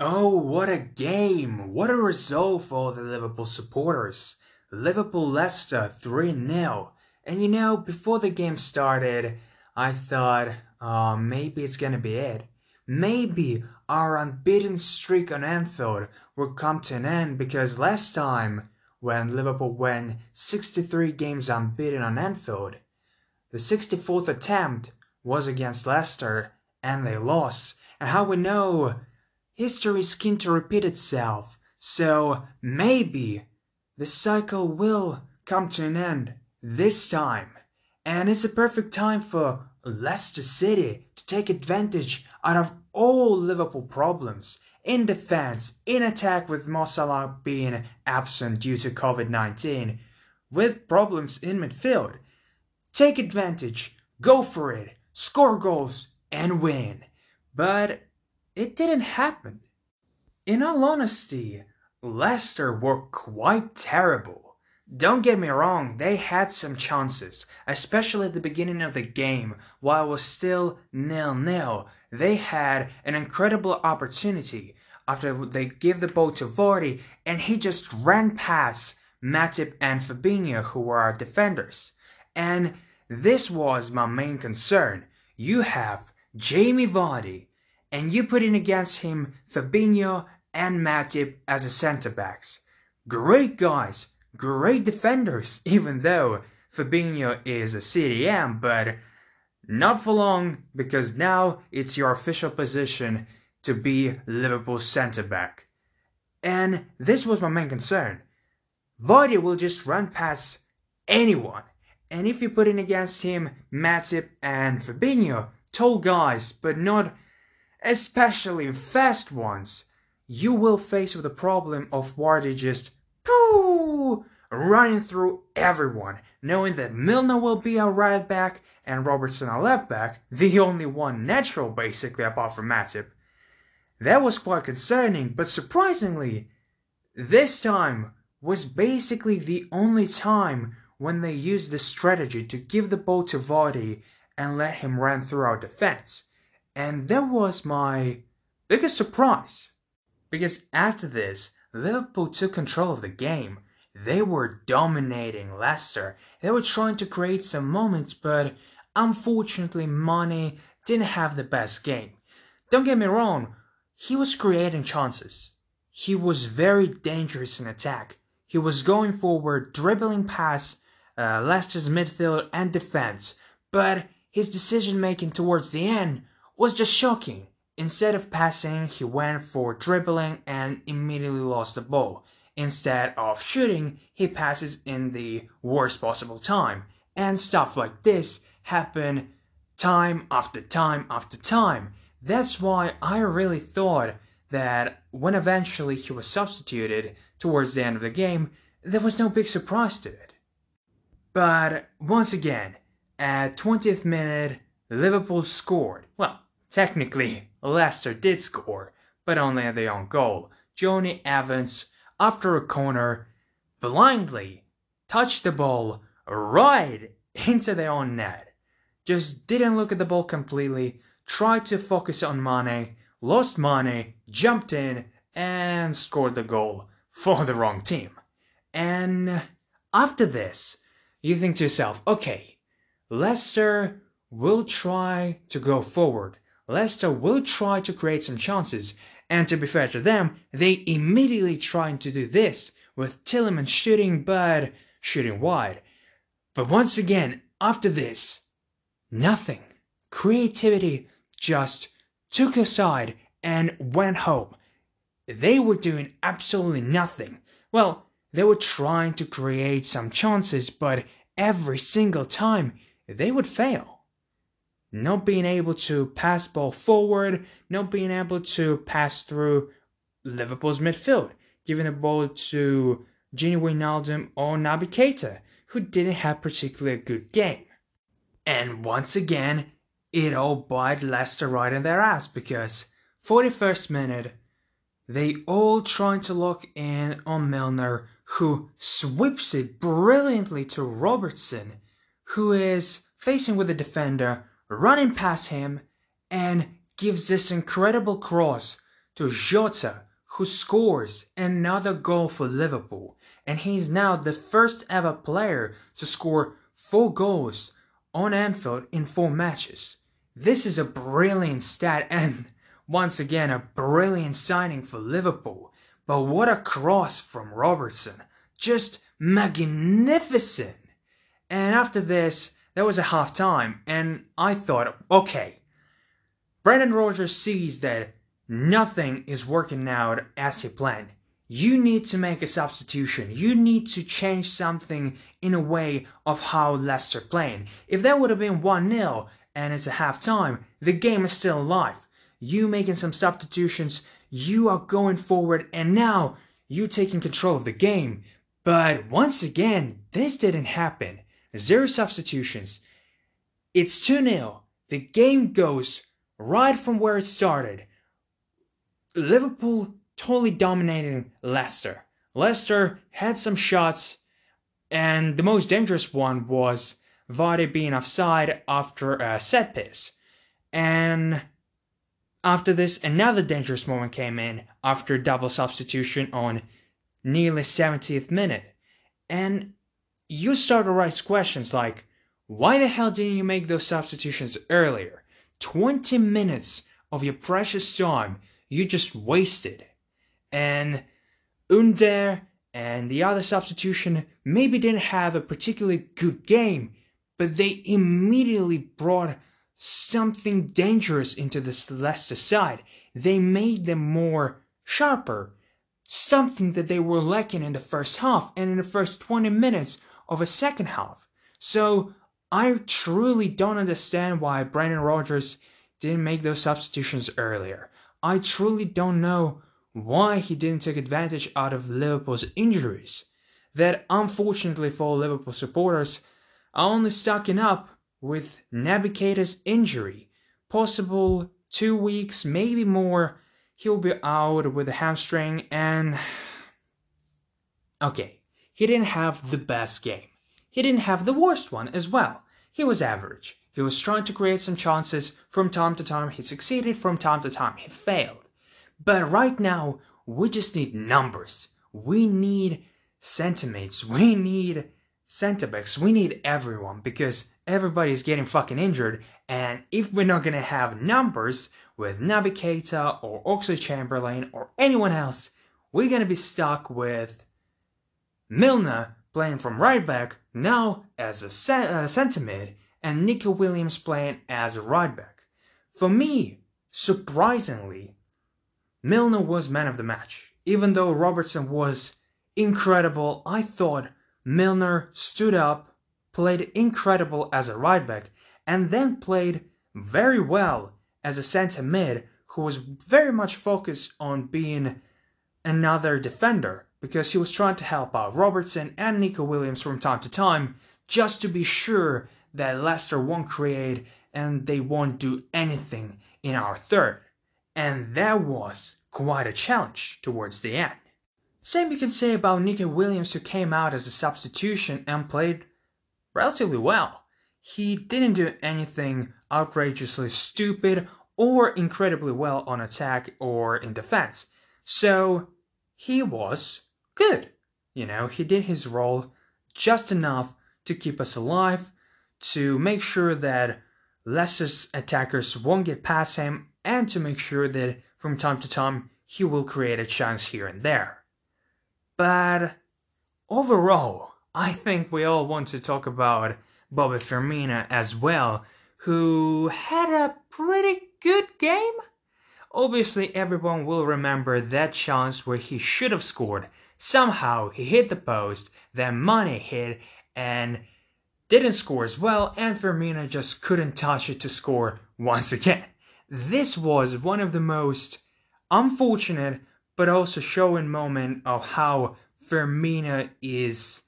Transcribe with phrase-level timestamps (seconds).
[0.00, 1.74] Oh, what a game!
[1.74, 4.36] What a result for the Liverpool supporters.
[4.70, 6.92] Liverpool Leicester 3 0.
[7.24, 9.38] And you know, before the game started,
[9.74, 10.50] I thought,
[10.80, 12.44] oh, maybe it's gonna be it.
[12.86, 16.06] Maybe our unbeaten streak on Anfield
[16.36, 18.68] will come to an end because last time,
[19.00, 22.76] when Liverpool went 63 games unbeaten on Anfield,
[23.50, 24.92] the 64th attempt
[25.24, 26.52] was against Leicester
[26.84, 27.74] and they lost.
[27.98, 28.94] And how we know
[29.58, 33.42] history is keen to repeat itself, so maybe
[33.96, 37.50] the cycle will come to an end this time.
[38.06, 43.82] And it's a perfect time for Leicester City to take advantage out of all Liverpool
[43.82, 49.98] problems in defense, in attack with Mo Salah being absent due to COVID-19,
[50.52, 52.18] with problems in midfield.
[52.92, 57.04] Take advantage, go for it, score goals and win.
[57.54, 58.07] But
[58.58, 59.60] it didn't happen.
[60.44, 61.62] In all honesty,
[62.02, 64.56] Leicester were quite terrible.
[64.96, 69.54] Don't get me wrong, they had some chances, especially at the beginning of the game,
[69.78, 71.88] while it was still nil-nil.
[72.10, 74.74] They had an incredible opportunity
[75.06, 80.64] after they give the ball to Vardy, and he just ran past Matip and Fabinho,
[80.64, 81.92] who were our defenders.
[82.34, 82.74] And
[83.08, 85.04] this was my main concern.
[85.36, 87.47] You have Jamie Vardy,
[87.90, 92.60] and you put in against him Fabinho and Matip as a centre backs.
[93.06, 96.42] Great guys, great defenders, even though
[96.74, 98.96] Fabinho is a CDM, but
[99.66, 103.26] not for long because now it's your official position
[103.62, 105.66] to be Liverpool's centre back.
[106.42, 108.22] And this was my main concern.
[109.02, 110.58] Vardy will just run past
[111.06, 111.62] anyone.
[112.10, 117.14] And if you put in against him Matip and Fabinho, tall guys, but not
[117.82, 119.84] especially fast ones,
[120.26, 122.90] you will face with the problem of Vardy just
[123.24, 129.62] poo, running through everyone, knowing that Milner will be our right back and Robertson our
[129.62, 133.06] left back, the only one natural basically apart from Matip.
[134.00, 136.48] That was quite concerning, but surprisingly,
[137.14, 142.96] this time was basically the only time when they used the strategy to give the
[142.96, 144.02] ball to Vardy
[144.36, 146.24] and let him run through our defense.
[146.78, 148.18] And that was my
[148.68, 149.72] biggest surprise.
[150.30, 153.58] Because after this, Liverpool took control of the game.
[153.96, 156.16] They were dominating Leicester.
[156.40, 158.54] They were trying to create some moments, but
[158.94, 162.12] unfortunately, Mane didn't have the best game.
[162.70, 163.56] Don't get me wrong,
[163.96, 165.54] he was creating chances.
[165.90, 168.18] He was very dangerous in attack.
[168.46, 170.78] He was going forward, dribbling past
[171.16, 173.34] uh, Leicester's midfield and defense,
[173.72, 176.22] but his decision making towards the end
[176.58, 177.46] was just shocking.
[177.78, 182.24] Instead of passing, he went for dribbling and immediately lost the ball.
[182.56, 186.82] Instead of shooting, he passes in the worst possible time.
[187.14, 189.28] And stuff like this happen
[189.76, 191.94] time after time after time.
[192.20, 194.16] That's why I really thought
[194.50, 198.50] that when eventually he was substituted towards the end of the game,
[198.82, 200.32] there was no big surprise to it.
[201.32, 202.76] But once again,
[203.18, 204.58] at 20th minute,
[204.90, 206.06] Liverpool scored.
[206.16, 206.40] Well,
[206.70, 208.92] Technically, Leicester did score,
[209.24, 210.50] but only at their own goal.
[210.74, 211.86] Jonny Evans,
[212.20, 213.28] after a corner,
[213.80, 214.64] blindly
[215.08, 217.10] touched the ball right
[217.46, 218.52] into their own net.
[219.04, 224.72] Just didn't look at the ball completely, tried to focus on Mane, lost Mane, jumped
[224.72, 228.10] in, and scored the goal for the wrong team.
[228.74, 229.42] And
[229.94, 230.76] after this,
[231.22, 232.58] you think to yourself, okay,
[233.08, 236.36] Leicester will try to go forward.
[236.68, 238.94] Leicester will try to create some chances,
[239.30, 244.22] and to be fair to them, they immediately tried to do this, with Tielemans shooting
[244.22, 245.80] but shooting wide.
[246.54, 248.40] But once again, after this,
[249.10, 249.62] nothing.
[250.10, 251.08] Creativity
[251.40, 251.88] just
[252.30, 254.54] took aside and went home.
[255.26, 257.40] They were doing absolutely nothing.
[257.72, 261.04] Well, they were trying to create some chances, but
[261.36, 262.74] every single time
[263.06, 263.97] they would fail
[264.90, 269.70] not being able to pass ball forward, not being able to pass through
[270.24, 271.30] Liverpool's midfield,
[271.66, 273.06] giving the ball to
[273.36, 277.66] Gini Wijnaldum or Naby Keita, who didn't have particularly a good game.
[278.46, 279.72] And once again,
[280.12, 282.86] it all bite Leicester right in their ass because
[283.26, 284.34] 41st minute,
[285.06, 291.80] they all trying to lock in on Milner, who sweeps it brilliantly to Robertson,
[292.24, 295.80] who is facing with the defender running past him
[296.30, 298.76] and gives this incredible cross
[299.16, 303.16] to Jota, who scores another goal for Liverpool,
[303.46, 307.72] and he's now the first ever player to score four goals
[308.14, 309.96] on Anfield in four matches.
[310.36, 312.46] This is a brilliant stat and
[312.86, 315.72] once again a brilliant signing for Liverpool.
[316.06, 318.22] But what a cross from Robertson!
[318.56, 320.76] Just magnificent!
[321.50, 325.62] And after this, there was a half time, and I thought, okay,
[326.62, 328.14] Brendan Rodgers sees that
[328.46, 331.08] nothing is working out as he planned.
[331.48, 333.32] You need to make a substitution.
[333.32, 337.66] You need to change something in a way of how Leicester playing.
[337.88, 339.26] If that would have been 1 0
[339.56, 342.06] and it's a half time, the game is still alive.
[342.38, 346.36] You making some substitutions, you are going forward, and now
[346.68, 348.22] you taking control of the game.
[348.62, 351.22] But once again, this didn't happen.
[351.56, 352.80] Zero substitutions.
[353.74, 354.62] It's 2 0.
[354.88, 356.02] The game goes
[356.38, 357.86] right from where it started.
[359.14, 362.04] Liverpool totally dominating Leicester.
[362.34, 364.18] Leicester had some shots,
[364.90, 366.96] and the most dangerous one was
[367.30, 370.12] Vardy being offside after a set piece.
[370.72, 371.42] And
[372.44, 376.62] after this, another dangerous moment came in after double substitution on
[377.24, 378.74] nearly 70th minute.
[379.28, 379.74] And
[380.28, 382.04] you start to raise questions like,
[382.46, 385.22] why the hell didn't you make those substitutions earlier?
[385.60, 389.86] 20 minutes of your precious time you just wasted.
[390.52, 391.04] And
[391.70, 392.42] Under
[392.72, 396.94] and the other substitution maybe didn't have a particularly good game,
[397.38, 399.38] but they immediately brought
[399.76, 402.82] something dangerous into the Leicester side.
[403.14, 405.54] They made them more sharper,
[406.04, 409.98] something that they were lacking in the first half and in the first 20 minutes
[410.28, 411.26] of a second half.
[411.58, 412.14] So
[412.50, 415.58] I truly don't understand why Brendan Rodgers
[416.00, 417.90] didn't make those substitutions earlier.
[418.22, 423.24] I truly don't know why he didn't take advantage out of Liverpool's injuries.
[423.74, 426.20] That unfortunately for Liverpool supporters
[426.74, 427.88] are only stocking up
[428.20, 430.30] with Keita's injury.
[430.68, 433.40] Possible two weeks, maybe more.
[433.76, 436.18] He'll be out with a hamstring and.
[438.00, 438.37] Okay,
[438.78, 440.28] he didn't have the best game.
[440.70, 442.44] He didn't have the worst one as well.
[442.70, 443.60] He was average.
[443.72, 445.32] He was trying to create some chances.
[445.48, 446.96] From time to time, he succeeded.
[446.96, 448.48] From time to time, he failed.
[449.04, 451.70] But right now, we just need numbers.
[451.92, 452.84] We need
[453.18, 454.04] centimates.
[454.04, 454.90] We need
[455.26, 455.98] centre backs.
[455.98, 459.24] We need everyone because everybody's getting fucking injured.
[459.48, 465.10] And if we're not gonna have numbers with Naby Keita or Oxlade Chamberlain or anyone
[465.10, 465.50] else,
[465.90, 467.44] we're gonna be stuck with
[468.50, 474.40] Milner playing from right back now as a uh, centre mid and Neco Williams playing
[474.48, 475.44] as a right back.
[475.90, 478.16] For me, surprisingly,
[479.02, 480.54] Milner was man of the match.
[480.64, 482.16] Even though Robertson was
[482.56, 484.10] incredible, I thought
[484.44, 485.94] Milner stood up,
[486.32, 488.30] played incredible as a right back,
[488.66, 489.64] and then played
[489.94, 495.00] very well as a centre mid who was very much focused on being
[495.64, 500.20] another defender because he was trying to help out Robertson and Neco Williams from time
[500.20, 506.18] to time just to be sure that Leicester won't create and they won't do anything
[506.42, 507.20] in our third.
[507.74, 510.94] And that was quite a challenge towards the end.
[511.60, 515.64] Same you can say about Neco Williams who came out as a substitution and played
[516.34, 517.22] relatively well.
[517.60, 524.46] He didn't do anything outrageously stupid or incredibly well on attack or in defense.
[524.84, 525.48] So
[525.94, 526.82] he was
[527.18, 527.50] good.
[527.94, 529.32] You know, he did his role
[529.74, 531.90] just enough to keep us alive,
[532.40, 533.80] to make sure that
[534.24, 539.10] Leicester's attackers won't get past him, and to make sure that from time to time
[539.26, 541.24] he will create a chance here and there.
[542.16, 542.76] But
[543.48, 546.56] overall, I think we all want to talk about
[546.90, 548.64] Bobby Firmino as well,
[548.98, 551.94] who had a pretty good game.
[552.72, 558.16] Obviously, everyone will remember that chance where he should have scored Somehow he hit the
[558.16, 560.00] post, then Mane hit
[560.34, 560.80] and
[561.48, 565.84] didn't score as well, and Firmino just couldn't touch it to score once again.
[566.28, 568.18] This was one of the most
[568.70, 569.60] unfortunate
[569.96, 572.16] but also showing moment of how
[572.48, 574.02] Firmino is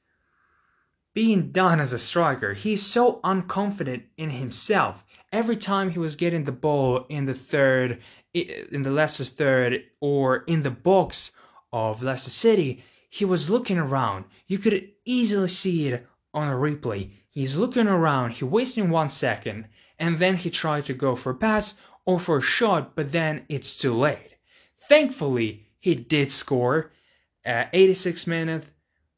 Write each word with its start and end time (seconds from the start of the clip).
being 1.13 1.51
done 1.51 1.81
as 1.81 1.93
a 1.93 1.99
striker. 1.99 2.55
He's 2.55 2.87
so 2.87 3.21
unconfident 3.25 4.05
in 4.17 4.31
himself. 4.31 5.05
Every 5.33 5.57
time 5.57 5.91
he 5.91 5.99
was 5.99 6.15
getting 6.15 6.45
the 6.45 6.53
ball 6.53 7.07
in 7.09 7.27
the 7.27 7.35
third, 7.35 8.01
in 8.33 8.85
the 8.85 8.91
lesser 8.91 9.25
third, 9.25 9.83
or 10.01 10.45
in 10.47 10.63
the 10.63 10.71
box 10.71 11.33
of 11.73 12.03
Leicester 12.03 12.31
City, 12.31 12.85
he 13.09 13.25
was 13.25 13.51
looking 13.51 13.79
around. 13.79 14.25
You 14.47 14.59
could 14.59 14.91
easily 15.05 15.49
see 15.49 15.89
it 15.89 16.07
on 16.33 16.49
a 16.49 16.57
replay. 16.57 17.11
He's 17.29 17.57
looking 17.57 17.87
around, 17.87 18.33
he 18.33 18.45
wasting 18.45 18.91
one 18.91 19.09
second, 19.09 19.69
and 19.99 20.19
then 20.19 20.37
he 20.37 20.51
tried 20.51 20.87
to 20.87 20.95
go 20.95 21.15
for 21.15 21.31
a 21.31 21.35
pass 21.35 21.75
or 22.05 22.19
for 22.19 22.39
a 22.39 22.43
shot, 22.43 22.95
but 22.97 23.13
then 23.13 23.45
it's 23.49 23.77
too 23.77 23.95
late. 23.95 24.37
thankfully, 24.77 25.67
he 25.79 25.95
did 25.95 26.31
score. 26.31 26.91
At 27.45 27.71
86 27.73 28.27
minutes, 28.27 28.71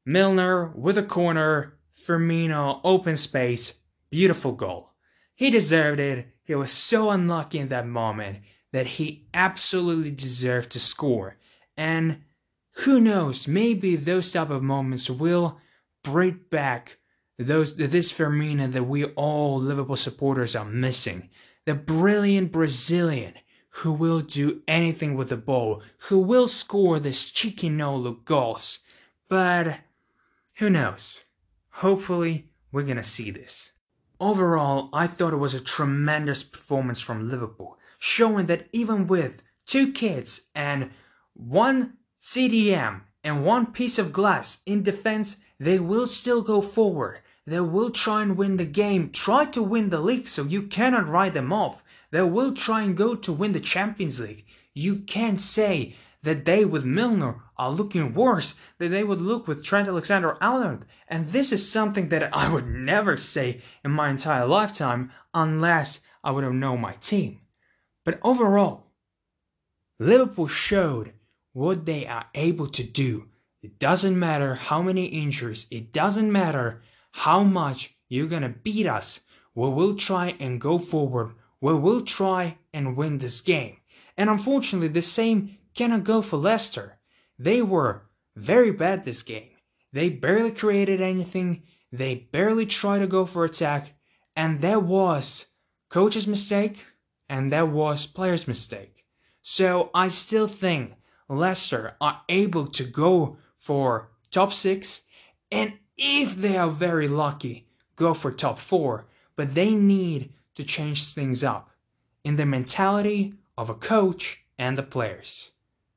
Milner 0.05 0.67
with 0.75 0.99
a 0.99 1.03
corner, 1.03 1.75
Firmino 1.97 2.81
open 2.85 3.17
space, 3.17 3.75
beautiful 4.11 4.53
goal. 4.53 4.93
He 5.35 5.51
deserved 5.51 6.01
it. 6.01 6.27
He 6.45 6.55
was 6.55 6.71
so 6.71 7.11
unlucky 7.11 7.59
in 7.59 7.69
that 7.69 7.87
moment 7.87 8.41
that 8.73 8.87
he 8.87 9.27
absolutely 9.33 10.11
deserved 10.11 10.71
to 10.71 10.81
score. 10.81 11.37
And 11.77 12.23
who 12.73 13.00
knows, 13.00 13.47
maybe 13.47 13.97
those 13.97 14.33
type 14.33 14.50
of 14.50 14.62
moments 14.62 15.11
will 15.11 15.61
bring 16.02 16.41
back 16.50 16.99
those 17.38 17.76
this 17.76 18.12
Firmino 18.12 18.71
that 18.73 18.85
we 18.85 19.05
all 19.05 19.59
Liverpool 19.59 19.97
supporters 19.97 20.55
are 20.55 20.64
missing. 20.64 21.31
The 21.64 21.75
brilliant 21.75 22.52
Brazilian 22.52 23.35
who 23.76 23.93
will 23.93 24.21
do 24.21 24.62
anything 24.69 25.14
with 25.17 25.31
the 25.31 25.37
ball, 25.37 25.83
who 26.09 26.19
will 26.19 26.47
score 26.47 26.99
this 26.99 27.31
cheeky 27.31 27.69
no 27.69 28.12
goals. 28.25 28.81
But 29.29 29.79
who 30.57 30.69
knows? 30.69 31.23
Hopefully, 31.76 32.50
we're 32.71 32.83
gonna 32.83 33.02
see 33.02 33.31
this. 33.31 33.71
Overall, 34.21 34.91
I 34.93 35.07
thought 35.07 35.33
it 35.33 35.38
was 35.38 35.55
a 35.55 35.61
tremendous 35.61 36.43
performance 36.43 37.00
from 37.00 37.29
Liverpool, 37.29 37.79
showing 37.99 38.47
that 38.47 38.69
even 38.73 39.07
with 39.07 39.43
two 39.67 39.91
kids 39.93 40.43
and 40.55 40.91
one 41.33 41.95
CDM 42.23 43.00
and 43.25 43.45
one 43.45 43.67
piece 43.73 43.99
of 43.99 44.12
glass 44.12 44.59
in 44.64 44.85
defense, 44.85 45.38
they 45.59 45.81
will 45.81 46.07
still 46.07 46.41
go 46.41 46.61
forward. 46.61 47.19
They 47.49 47.59
will 47.59 47.91
try 47.91 48.23
and 48.23 48.37
win 48.37 48.59
the 48.59 48.64
game, 48.64 49.11
try 49.11 49.45
to 49.47 49.61
win 49.61 49.91
the 49.91 49.99
league, 49.99 50.29
so 50.29 50.45
you 50.45 50.62
cannot 50.62 51.09
write 51.09 51.35
them 51.35 51.52
off. 51.52 51.83
They 52.12 52.23
will 52.23 52.55
try 52.55 52.83
and 52.83 52.97
go 52.97 53.17
to 53.17 53.33
win 53.33 53.55
the 53.55 53.59
Champions 53.59 54.21
League. 54.21 54.47
You 54.73 55.00
can't 55.00 55.41
say 55.41 55.97
that 56.23 56.45
they 56.45 56.64
with 56.64 56.85
Milner 56.85 57.43
are 57.59 57.73
looking 57.73 58.14
worse 58.14 58.55
than 58.79 58.93
they 58.93 59.02
would 59.02 59.21
look 59.21 59.49
with 59.49 59.64
Trent 59.64 59.88
Alexander-Arnold. 59.88 60.85
And 61.09 61.26
this 61.26 61.50
is 61.50 61.69
something 61.69 62.09
that 62.11 62.33
I 62.33 62.49
would 62.49 62.69
never 62.69 63.17
say 63.17 63.62
in 63.85 63.91
my 63.91 64.11
entire 64.11 64.47
lifetime 64.47 65.11
unless 65.35 65.99
I 66.23 66.31
would 66.31 66.45
have 66.45 66.52
known 66.52 66.81
my 66.81 66.93
team. 66.93 67.41
But 68.05 68.21
overall, 68.23 68.87
Liverpool 69.99 70.47
showed 70.47 71.14
what 71.53 71.87
they 71.87 72.07
are 72.07 72.27
able 72.35 72.67
to 72.69 72.83
do. 72.83 73.29
It 73.63 73.79
doesn't 73.79 74.19
matter 74.19 74.55
how 74.55 74.83
many 74.83 75.07
injuries, 75.07 75.67
it 75.71 75.93
doesn't 75.93 76.33
matter 76.33 76.83
how 77.13 77.45
much 77.45 77.95
you're 78.09 78.27
gonna 78.27 78.49
beat 78.49 78.87
us. 78.87 79.21
We 79.55 79.69
will 79.69 79.97
try 79.97 80.35
and 80.41 80.61
go 80.61 80.79
forward. 80.79 81.35
We 81.61 81.75
will 81.75 82.03
try 82.03 82.59
and 82.73 82.97
win 82.97 83.19
this 83.19 83.41
game. 83.41 83.77
And 84.17 84.29
unfortunately, 84.29 84.89
the 84.89 85.03
same 85.03 85.59
cannot 85.75 86.05
go 86.05 86.23
for 86.23 86.37
Leicester. 86.37 86.99
They 87.39 87.63
were 87.63 88.03
very 88.35 88.71
bad 88.71 89.05
this 89.05 89.23
game. 89.23 89.51
They 89.93 90.09
barely 90.09 90.53
created 90.53 91.01
anything. 91.01 91.63
They 91.91 92.15
barely 92.15 92.67
tried 92.67 93.01
to 93.01 93.07
go 93.07 93.27
for 93.27 93.45
attack. 93.45 93.95
And 94.35 94.61
that 94.63 94.83
was 94.83 95.47
coach's 95.91 96.27
mistake 96.27 96.85
and 97.29 97.53
that 97.53 97.69
was 97.69 98.07
player's 98.07 98.49
mistake. 98.49 99.05
So 99.43 99.91
I 99.95 100.09
still 100.09 100.47
think 100.47 100.95
Leicester 101.33 101.97
are 102.01 102.23
able 102.29 102.67
to 102.69 102.85
go 102.85 103.39
for 103.57 104.11
top 104.31 104.53
six 104.53 105.03
and 105.51 105.75
if 105.97 106.37
they 106.37 106.57
are 106.57 106.71
very 106.71 107.09
lucky, 107.09 107.69
go 107.97 108.15
for 108.15 108.33
top 108.33 108.59
four, 108.59 109.07
but 109.37 109.55
they 109.55 109.71
need 109.71 110.33
to 110.55 110.65
change 110.65 111.12
things 111.12 111.45
up 111.45 111.71
in 112.25 112.37
the 112.37 112.47
mentality 112.47 113.35
of 113.57 113.71
a 113.71 113.75
coach 113.75 114.45
and 114.59 114.77
the 114.77 114.83
players. 114.83 115.51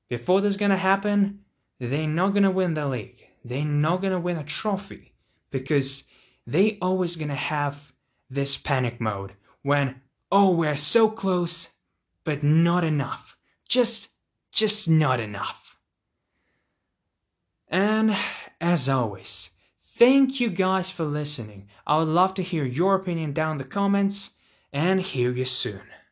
Before 0.10 0.42
this 0.42 0.58
gonna 0.58 0.78
happen, 0.78 1.40
they're 1.80 2.08
not 2.08 2.34
gonna 2.34 2.52
win 2.52 2.74
the 2.74 2.88
league. 2.88 3.26
They're 3.44 3.66
not 3.66 4.02
gonna 4.02 4.20
win 4.20 4.38
a 4.38 4.44
trophy 4.44 5.14
because 5.50 6.04
they 6.46 6.78
always 6.82 7.16
gonna 7.16 7.36
have 7.36 7.94
this 8.30 8.58
panic 8.58 9.00
mode 9.00 9.34
when 9.62 10.02
oh 10.32 10.52
we're 10.52 10.76
so 10.76 11.10
close 11.10 11.70
but 12.24 12.44
not 12.44 12.84
enough. 12.84 13.38
Just 13.68 14.10
just 14.56 14.90
not 14.90 15.20
enough. 15.20 15.78
And 17.70 18.16
as 18.60 18.90
always, 18.90 19.52
Thank 19.98 20.42
you 20.42 20.50
guys 20.50 20.90
for 20.90 21.06
listening. 21.06 21.70
I 21.88 21.98
would 22.00 22.10
love 22.10 22.34
to 22.34 22.44
hear 22.44 22.66
your 22.66 22.96
opinion 22.96 23.32
down 23.32 23.54
in 23.54 23.58
the 23.60 23.64
comments 23.64 24.32
and 24.74 25.00
hear 25.00 25.32
you 25.32 25.46
soon. 25.46 25.84